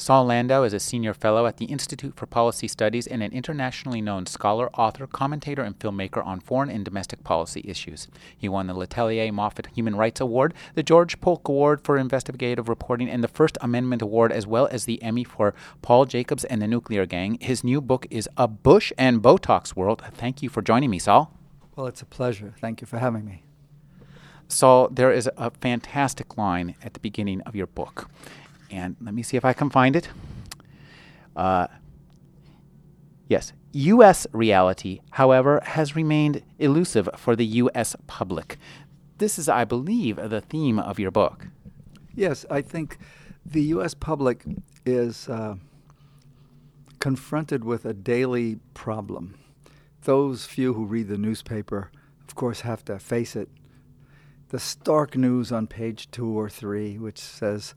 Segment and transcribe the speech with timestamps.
[0.00, 4.00] Saul Landau is a senior fellow at the Institute for Policy Studies and an internationally
[4.00, 8.08] known scholar, author, commentator, and filmmaker on foreign and domestic policy issues.
[8.34, 13.10] He won the Letelier Moffitt Human Rights Award, the George Polk Award for Investigative Reporting,
[13.10, 15.52] and the First Amendment Award, as well as the Emmy for
[15.82, 17.36] Paul Jacobs and the Nuclear Gang.
[17.38, 20.02] His new book is A Bush and Botox World.
[20.14, 21.36] Thank you for joining me, Saul.
[21.76, 22.54] Well, it's a pleasure.
[22.58, 23.42] Thank you for having me.
[24.48, 28.08] Saul, there is a fantastic line at the beginning of your book.
[28.70, 30.08] And let me see if I can find it.
[31.34, 31.66] Uh,
[33.28, 33.52] yes.
[33.72, 34.26] U.S.
[34.32, 37.94] reality, however, has remained elusive for the U.S.
[38.06, 38.58] public.
[39.18, 41.46] This is, I believe, the theme of your book.
[42.14, 42.98] Yes, I think
[43.44, 43.94] the U.S.
[43.94, 44.44] public
[44.84, 45.56] is uh,
[46.98, 49.38] confronted with a daily problem.
[50.02, 51.90] Those few who read the newspaper,
[52.26, 53.48] of course, have to face it.
[54.48, 57.74] The stark news on page two or three, which says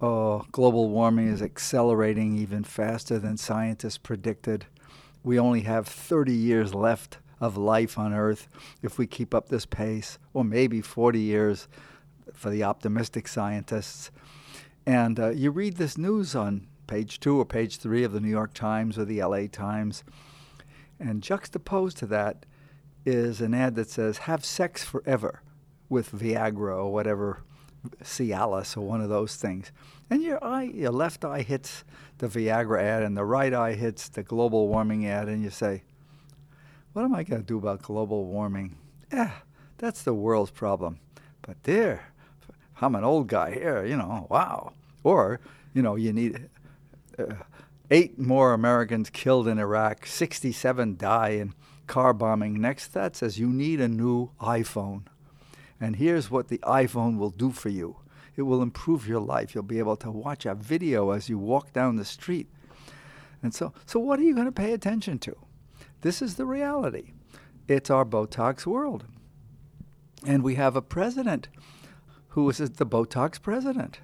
[0.00, 4.66] oh, global warming is accelerating even faster than scientists predicted.
[5.22, 8.48] We only have 30 years left of life on Earth
[8.82, 11.68] if we keep up this pace, or maybe 40 years
[12.32, 14.10] for the optimistic scientists.
[14.86, 18.30] And uh, you read this news on page two or page three of the New
[18.30, 20.04] York Times or the LA Times,
[20.98, 22.46] and juxtaposed to that
[23.04, 25.42] is an ad that says, Have sex forever
[25.88, 27.42] with Viagra or whatever
[28.02, 29.72] Cialis or one of those things.
[30.10, 31.84] And your eye, your left eye hits
[32.18, 35.82] the Viagra ad, and the right eye hits the global warming ad, and you say,
[36.92, 38.76] "What am I going to do about global warming?
[39.12, 39.32] Yeah,
[39.76, 41.00] that's the world's problem."
[41.42, 42.12] But there,
[42.80, 44.26] I'm an old guy here, you know.
[44.30, 44.72] Wow.
[45.02, 45.40] Or,
[45.74, 46.48] you know, you need
[47.18, 47.34] uh,
[47.90, 51.54] eight more Americans killed in Iraq, 67 die in
[51.86, 52.60] car bombing.
[52.60, 55.04] Next, that says you need a new iPhone.
[55.80, 57.96] And here's what the iPhone will do for you
[58.36, 59.52] it will improve your life.
[59.52, 62.48] You'll be able to watch a video as you walk down the street.
[63.42, 65.36] And so, so what are you going to pay attention to?
[66.02, 67.12] This is the reality.
[67.66, 69.06] It's our Botox world.
[70.24, 71.48] And we have a president
[72.28, 73.98] who is the Botox president.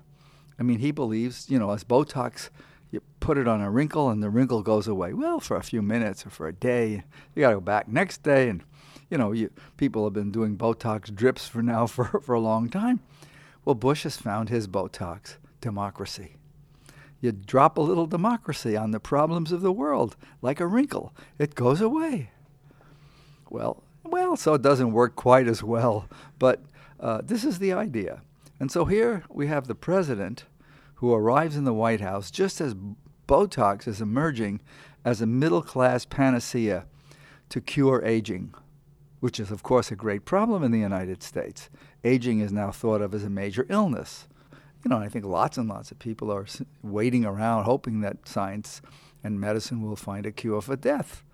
[0.58, 2.50] I mean, he believes, you know, as Botox,
[2.90, 5.12] you put it on a wrinkle and the wrinkle goes away.
[5.12, 7.04] Well, for a few minutes or for a day.
[7.34, 8.64] You got to go back next day and
[9.10, 12.68] you know, you, people have been doing Botox drips for now for, for a long
[12.68, 13.00] time.
[13.64, 16.36] Well, Bush has found his Botox democracy.
[17.20, 21.54] You drop a little democracy on the problems of the world, like a wrinkle, it
[21.54, 22.30] goes away.
[23.48, 26.06] Well, well, so it doesn't work quite as well,
[26.38, 26.62] but
[27.00, 28.20] uh, this is the idea.
[28.60, 30.44] And so here we have the president
[30.96, 32.74] who arrives in the White House just as
[33.26, 34.60] Botox is emerging
[35.04, 36.84] as a middle class panacea
[37.48, 38.54] to cure aging
[39.24, 41.70] which is, of course, a great problem in the United States.
[42.04, 44.28] Aging is now thought of as a major illness.
[44.84, 46.44] You know, I think lots and lots of people are
[46.82, 48.82] waiting around hoping that science
[49.22, 51.24] and medicine will find a cure for death.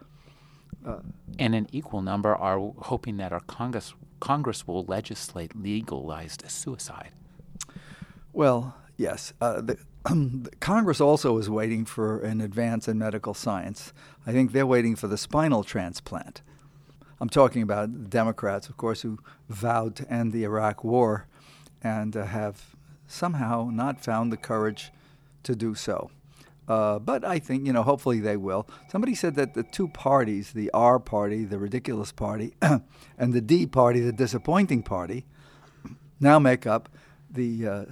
[0.87, 1.01] Uh,
[1.37, 7.11] and an equal number are hoping that our Congress, Congress will legislate legalized suicide.
[8.33, 9.33] Well, yes.
[9.41, 13.93] Uh, the, um, Congress also is waiting for an advance in medical science.
[14.29, 16.43] I think they're waiting for the spinal transplant.
[17.21, 21.27] I'm talking about the Democrats, of course, who vowed to end the Iraq War
[21.83, 22.75] and uh, have
[23.07, 24.91] somehow not found the courage
[25.43, 26.11] to do so.
[26.69, 28.69] Uh, but I think, you know, hopefully they will.
[28.89, 32.55] Somebody said that the two parties, the R party, the ridiculous party,
[33.19, 35.27] and the D party, the disappointing party,
[36.21, 36.89] now make up
[37.29, 37.85] the uh,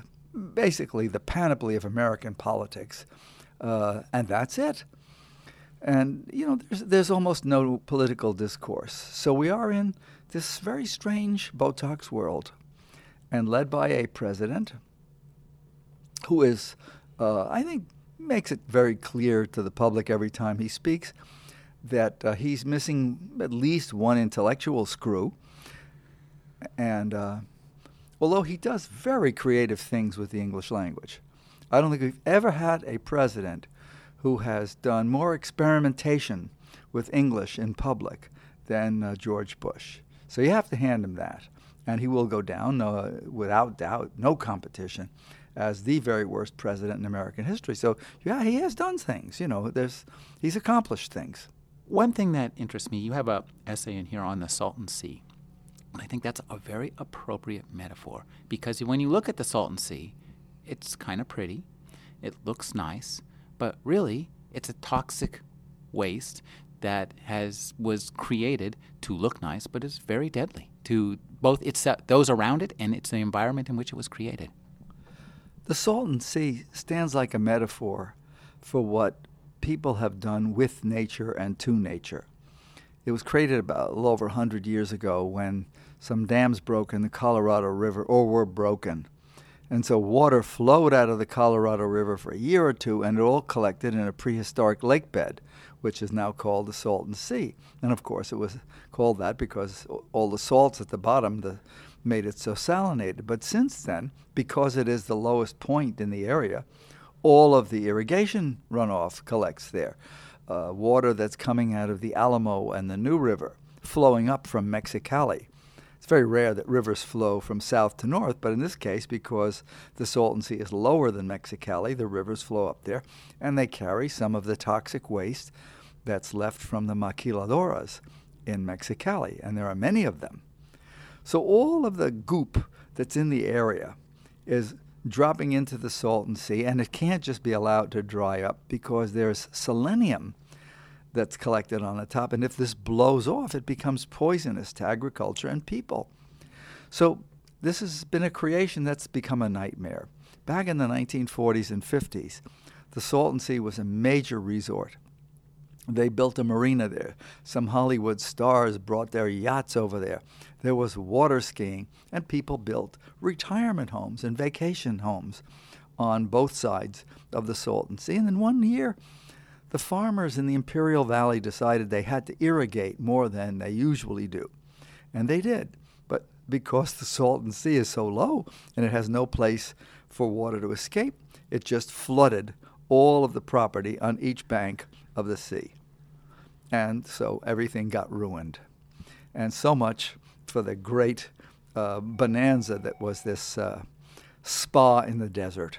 [0.54, 3.04] basically the panoply of American politics.
[3.60, 4.84] Uh, and that's it.
[5.80, 8.92] And, you know, there's, there's almost no political discourse.
[8.92, 9.94] So we are in
[10.30, 12.52] this very strange Botox world
[13.30, 14.72] and led by a president
[16.26, 16.76] who is,
[17.20, 17.84] uh, I think,
[18.18, 21.12] makes it very clear to the public every time he speaks
[21.84, 25.32] that uh, he's missing at least one intellectual screw.
[26.76, 27.36] And uh,
[28.20, 31.20] although he does very creative things with the English language,
[31.70, 33.66] I don't think we've ever had a president
[34.18, 36.50] who has done more experimentation
[36.92, 38.30] with English in public
[38.66, 40.00] than uh, George Bush.
[40.26, 41.48] So you have to hand him that.
[41.86, 45.08] And he will go down, uh, without doubt, no competition,
[45.56, 47.74] as the very worst president in American history.
[47.74, 49.40] So, yeah, he has done things.
[49.40, 50.04] You know, there's,
[50.38, 51.48] he's accomplished things.
[51.86, 55.22] One thing that interests me, you have a essay in here on the Salton Sea.
[55.94, 59.78] And I think that's a very appropriate metaphor because when you look at the Salton
[59.78, 60.14] Sea,
[60.66, 61.64] it's kind of pretty,
[62.20, 63.22] it looks nice,
[63.58, 65.40] but really it's a toxic
[65.92, 66.42] waste
[66.80, 72.30] that has was created to look nice, but is very deadly to both it's those
[72.30, 74.50] around it and it's the environment in which it was created.
[75.66, 78.14] The Salton Sea stands like a metaphor
[78.60, 79.28] for what
[79.60, 82.24] people have done with nature and to nature.
[83.04, 85.66] It was created about a little over 100 years ago when
[86.00, 89.06] some dams broke in the Colorado River or were broken.
[89.70, 93.18] And so water flowed out of the Colorado River for a year or two and
[93.18, 95.40] it all collected in a prehistoric lake bed,
[95.82, 97.54] which is now called the Salton Sea.
[97.82, 98.58] And of course, it was
[98.92, 101.58] called that because all the salts at the bottom the,
[102.02, 103.26] made it so salinated.
[103.26, 106.64] But since then, because it is the lowest point in the area,
[107.22, 109.96] all of the irrigation runoff collects there.
[110.48, 114.70] Uh, water that's coming out of the Alamo and the New River, flowing up from
[114.70, 115.48] Mexicali.
[116.08, 119.62] It's very rare that rivers flow from south to north, but in this case, because
[119.96, 123.02] the Salton Sea is lower than Mexicali, the rivers flow up there,
[123.42, 125.52] and they carry some of the toxic waste
[126.06, 128.00] that's left from the maquiladoras
[128.46, 130.40] in Mexicali, and there are many of them.
[131.24, 132.64] So all of the goop
[132.94, 133.94] that's in the area
[134.46, 134.76] is
[135.06, 139.12] dropping into the Salton Sea, and it can't just be allowed to dry up because
[139.12, 140.34] there's selenium
[141.18, 142.32] that's collected on the top.
[142.32, 146.08] And if this blows off, it becomes poisonous to agriculture and people.
[146.90, 147.24] So
[147.60, 150.08] this has been a creation that's become a nightmare.
[150.46, 152.40] Back in the 1940s and 50s,
[152.92, 154.96] the Salton Sea was a major resort.
[155.88, 157.16] They built a marina there.
[157.42, 160.20] Some Hollywood stars brought their yachts over there.
[160.62, 165.42] There was water skiing, and people built retirement homes and vacation homes
[165.98, 168.16] on both sides of the Salton Sea.
[168.16, 168.96] And then one year,
[169.70, 174.26] the farmers in the Imperial Valley decided they had to irrigate more than they usually
[174.26, 174.50] do.
[175.12, 175.76] And they did.
[176.06, 179.74] But because the Salton Sea is so low and it has no place
[180.08, 181.14] for water to escape,
[181.50, 182.54] it just flooded
[182.88, 185.74] all of the property on each bank of the sea.
[186.70, 188.60] And so everything got ruined.
[189.34, 190.16] And so much
[190.46, 191.30] for the great
[191.76, 193.82] uh, bonanza that was this uh,
[194.42, 195.78] spa in the desert.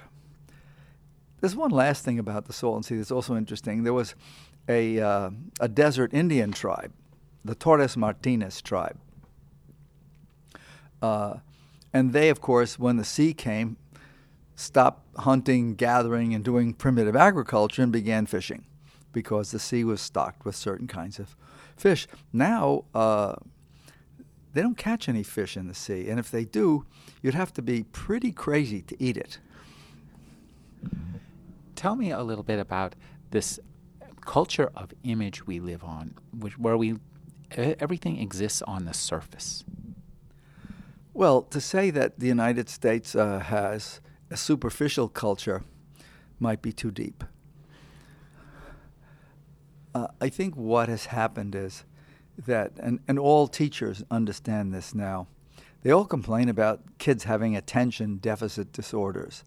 [1.40, 3.82] There's one last thing about the Salton Sea that's also interesting.
[3.84, 4.14] There was
[4.68, 6.92] a, uh, a desert Indian tribe,
[7.44, 8.98] the Torres Martinez tribe.
[11.00, 11.36] Uh,
[11.92, 13.76] and they, of course, when the sea came,
[14.54, 18.66] stopped hunting, gathering, and doing primitive agriculture and began fishing
[19.12, 21.34] because the sea was stocked with certain kinds of
[21.76, 22.06] fish.
[22.32, 23.36] Now, uh,
[24.52, 26.84] they don't catch any fish in the sea, and if they do,
[27.22, 29.38] you'd have to be pretty crazy to eat it.
[31.80, 32.94] Tell me a little bit about
[33.30, 33.58] this
[34.20, 36.96] culture of image we live on, which, where we
[37.56, 39.64] everything exists on the surface.
[41.14, 45.64] Well, to say that the United States uh, has a superficial culture
[46.38, 47.24] might be too deep.
[49.94, 51.84] Uh, I think what has happened is
[52.46, 55.28] that, and, and all teachers understand this now,
[55.80, 59.44] they all complain about kids having attention deficit disorders.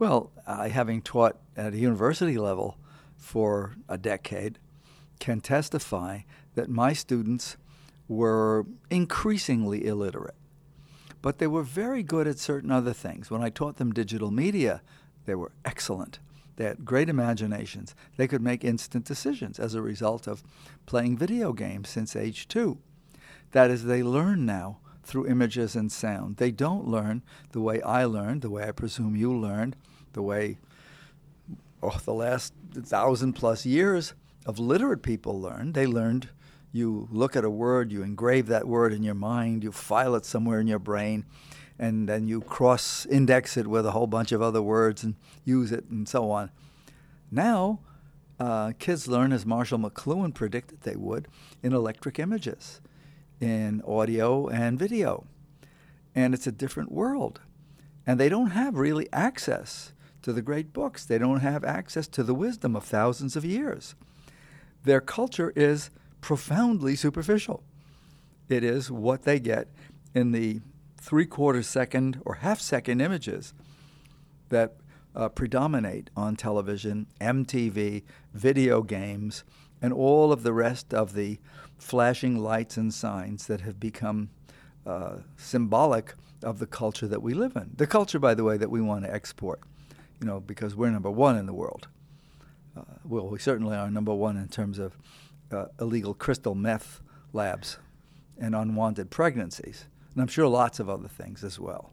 [0.00, 2.78] Well, I, having taught at a university level
[3.18, 4.58] for a decade,
[5.18, 6.20] can testify
[6.54, 7.58] that my students
[8.08, 10.36] were increasingly illiterate.
[11.20, 13.30] But they were very good at certain other things.
[13.30, 14.80] When I taught them digital media,
[15.26, 16.18] they were excellent.
[16.56, 17.94] They had great imaginations.
[18.16, 20.42] They could make instant decisions as a result of
[20.86, 22.78] playing video games since age two.
[23.52, 24.78] That is, they learn now
[25.10, 26.36] through images and sound.
[26.36, 29.76] They don't learn the way I learned, the way I presume you learned,
[30.12, 30.58] the way
[31.82, 34.14] oh, the last thousand plus years
[34.46, 35.74] of literate people learned.
[35.74, 36.28] They learned
[36.72, 40.24] you look at a word, you engrave that word in your mind, you file it
[40.24, 41.24] somewhere in your brain,
[41.76, 45.72] and then you cross index it with a whole bunch of other words and use
[45.72, 46.50] it and so on.
[47.32, 47.80] Now,
[48.38, 51.26] uh, kids learn, as Marshall McLuhan predicted they would,
[51.62, 52.80] in electric images,
[53.40, 55.26] in audio and video.
[56.14, 57.40] And it's a different world.
[58.06, 59.92] And they don't have really access
[60.22, 63.94] to the great books, they don't have access to the wisdom of thousands of years.
[64.84, 67.62] Their culture is profoundly superficial.
[68.48, 69.68] It is what they get
[70.14, 70.60] in the
[70.96, 73.54] three quarter second or half second images
[74.50, 74.76] that
[75.14, 78.02] uh, predominate on television, MTV,
[78.34, 79.44] video games,
[79.82, 81.38] and all of the rest of the
[81.80, 84.30] flashing lights and signs that have become
[84.86, 87.70] uh, symbolic of the culture that we live in.
[87.76, 89.60] The culture, by the way, that we want to export,
[90.20, 91.88] you know, because we're number one in the world.
[92.76, 94.96] Uh, well, we certainly are number one in terms of
[95.50, 97.00] uh, illegal crystal meth
[97.32, 97.78] labs
[98.38, 99.86] and unwanted pregnancies.
[100.14, 101.90] And I'm sure lots of other things as well.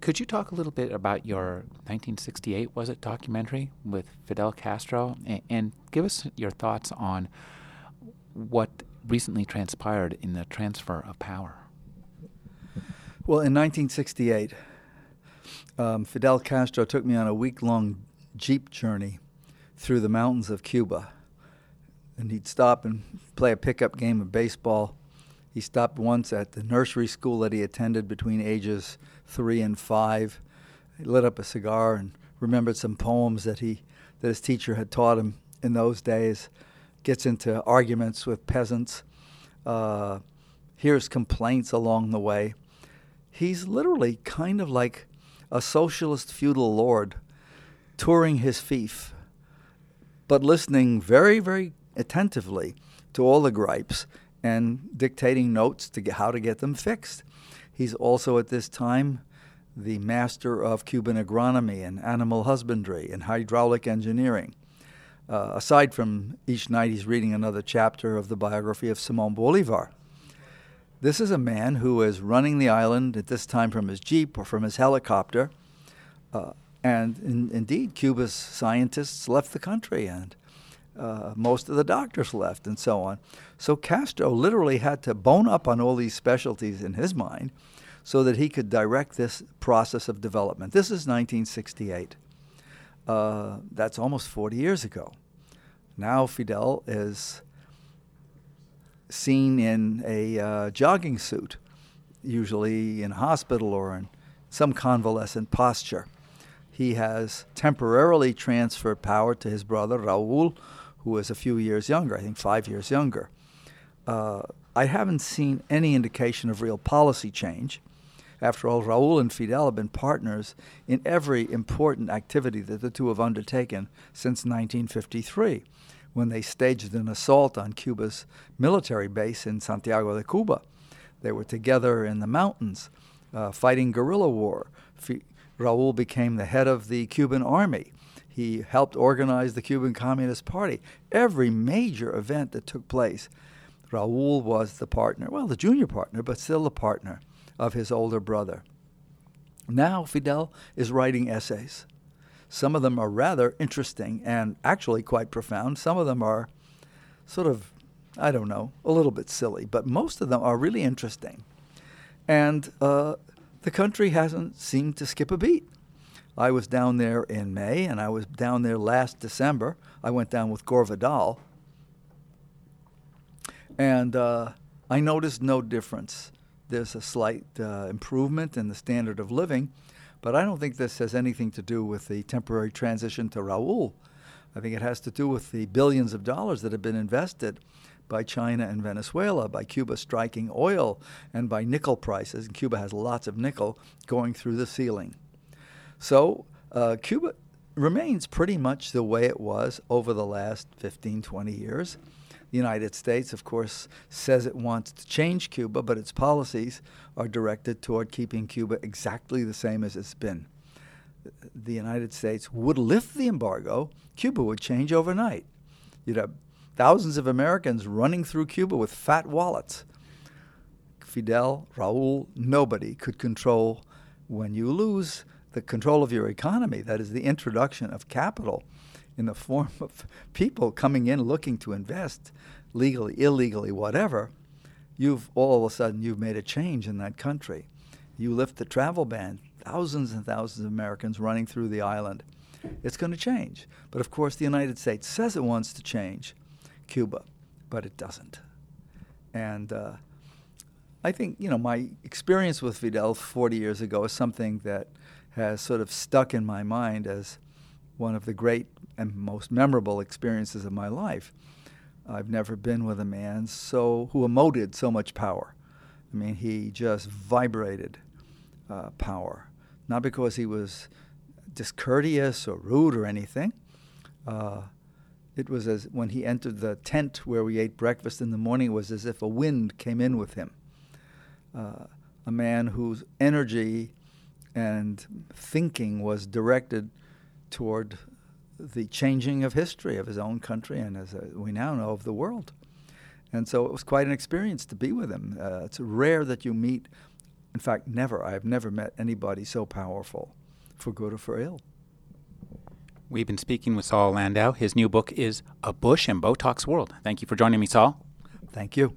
[0.00, 5.16] Could you talk a little bit about your 1968 was it documentary with Fidel Castro
[5.26, 7.28] and, and give us your thoughts on
[8.32, 8.70] what
[9.06, 11.56] recently transpired in the transfer of power?
[13.26, 14.54] Well, in 1968,
[15.76, 18.04] um, Fidel Castro took me on a week long
[18.36, 19.18] jeep journey
[19.76, 21.12] through the mountains of Cuba.
[22.16, 23.02] And he'd stop and
[23.36, 24.96] play a pickup game of baseball.
[25.58, 28.96] He stopped once at the nursery school that he attended between ages
[29.26, 30.40] three and five.
[30.96, 33.82] He lit up a cigar and remembered some poems that he
[34.20, 36.48] that his teacher had taught him in those days.
[37.02, 39.02] Gets into arguments with peasants.
[39.66, 40.20] Uh,
[40.76, 42.54] hears complaints along the way.
[43.28, 45.08] He's literally kind of like
[45.50, 47.16] a socialist feudal lord
[47.96, 49.12] touring his fief,
[50.28, 52.76] but listening very, very attentively
[53.12, 54.06] to all the gripes
[54.42, 57.22] and dictating notes to how to get them fixed.
[57.72, 59.20] He's also at this time
[59.76, 64.54] the master of Cuban agronomy and animal husbandry and hydraulic engineering.
[65.28, 69.90] Uh, aside from each night, he's reading another chapter of the biography of Simon Bolivar.
[71.00, 74.36] This is a man who is running the island at this time from his jeep
[74.36, 75.50] or from his helicopter.
[76.32, 76.52] Uh,
[76.82, 80.34] and in, indeed, Cuba's scientists left the country, and
[80.98, 83.18] uh, most of the doctors left, and so on.
[83.56, 87.52] So Castro literally had to bone up on all these specialties in his mind
[88.02, 90.72] so that he could direct this process of development.
[90.72, 92.16] This is 1968.
[93.06, 95.12] Uh, that's almost 40 years ago.
[95.96, 97.42] Now Fidel is
[99.10, 101.56] seen in a uh, jogging suit,
[102.22, 104.08] usually in hospital or in
[104.50, 106.06] some convalescent posture.
[106.70, 110.56] He has temporarily transferred power to his brother Raul,
[110.98, 113.30] who is a few years younger, I think five years younger.
[114.06, 114.42] Uh,
[114.74, 117.80] I haven't seen any indication of real policy change.
[118.40, 120.54] After all, Raul and Fidel have been partners
[120.86, 125.64] in every important activity that the two have undertaken since 1953
[126.14, 128.26] when they staged an assault on Cuba's
[128.58, 130.62] military base in Santiago de Cuba.
[131.22, 132.90] They were together in the mountains
[133.34, 134.68] uh, fighting guerrilla war.
[134.98, 135.20] F-
[135.58, 137.92] Raul became the head of the Cuban army.
[138.38, 140.80] He helped organize the Cuban Communist Party.
[141.10, 143.28] Every major event that took place,
[143.90, 147.20] Raul was the partner, well, the junior partner, but still the partner
[147.58, 148.62] of his older brother.
[149.68, 151.84] Now Fidel is writing essays
[152.48, 155.78] some of them are rather interesting and actually quite profound.
[155.78, 156.48] Some of them are
[157.26, 157.72] sort of,
[158.16, 161.44] I don't know, a little bit silly, but most of them are really interesting.
[162.26, 163.16] And uh,
[163.62, 165.68] the country hasn't seemed to skip a beat.
[166.38, 169.76] I was down there in May, and I was down there last December.
[170.04, 171.40] I went down with Gore Vidal,
[173.76, 174.52] and uh,
[174.88, 176.30] I noticed no difference.
[176.68, 179.72] There's a slight uh, improvement in the standard of living,
[180.20, 183.94] but I don't think this has anything to do with the temporary transition to Raul.
[184.54, 187.58] I think it has to do with the billions of dollars that have been invested
[188.06, 191.00] by China and Venezuela, by Cuba striking oil,
[191.34, 192.46] and by nickel prices.
[192.46, 193.76] And Cuba has lots of nickel
[194.06, 195.16] going through the ceiling.
[195.98, 197.34] So uh, Cuba
[197.74, 201.98] remains pretty much the way it was over the last 15, 20 years.
[202.50, 206.80] The United States, of course, says it wants to change Cuba, but its policies
[207.16, 210.46] are directed toward keeping Cuba exactly the same as it's been.
[211.54, 215.44] The United States would lift the embargo, Cuba would change overnight.
[216.06, 216.30] You'd have
[216.74, 219.84] thousands of Americans running through Cuba with fat wallets.
[221.04, 223.84] Fidel, Raul, nobody could control
[224.26, 228.62] when you lose the control of your economy, that is the introduction of capital
[229.16, 232.32] in the form of people coming in looking to invest
[232.72, 234.30] legally, illegally, whatever,
[234.96, 237.66] you've all of a sudden you've made a change in that country.
[238.16, 242.22] You lift the travel ban, thousands and thousands of Americans running through the island.
[242.82, 243.68] It's going to change.
[243.90, 246.34] But of course, the United States says it wants to change
[246.88, 247.22] Cuba,
[247.70, 248.40] but it doesn't.
[249.32, 249.92] And uh,
[251.04, 254.88] I think, you know, my experience with Fidel 40 years ago is something that
[255.38, 257.38] has sort of stuck in my mind as
[257.96, 258.66] one of the great
[258.96, 261.32] and most memorable experiences of my life.
[262.08, 265.54] I've never been with a man so who emoted so much power.
[266.12, 267.98] I mean, he just vibrated
[268.68, 269.48] uh, power,
[269.88, 270.88] not because he was
[271.52, 273.52] discourteous or rude or anything.
[274.26, 274.62] Uh,
[275.36, 278.68] it was as when he entered the tent where we ate breakfast in the morning.
[278.68, 280.50] It was as if a wind came in with him.
[281.56, 281.84] Uh,
[282.26, 283.92] a man whose energy
[284.54, 286.90] and thinking was directed
[287.50, 287.98] toward
[288.58, 292.04] the changing of history of his own country and, as uh, we now know, of
[292.04, 292.52] the world.
[293.32, 295.38] And so it was quite an experience to be with him.
[295.40, 296.88] Uh, it's rare that you meet,
[297.54, 298.24] in fact, never.
[298.24, 300.34] I've never met anybody so powerful,
[300.76, 301.60] for good or for ill.
[303.10, 304.52] We've been speaking with Saul Landau.
[304.52, 306.94] His new book is A Bush and Botox World.
[307.02, 308.04] Thank you for joining me, Saul.
[308.50, 308.96] Thank you.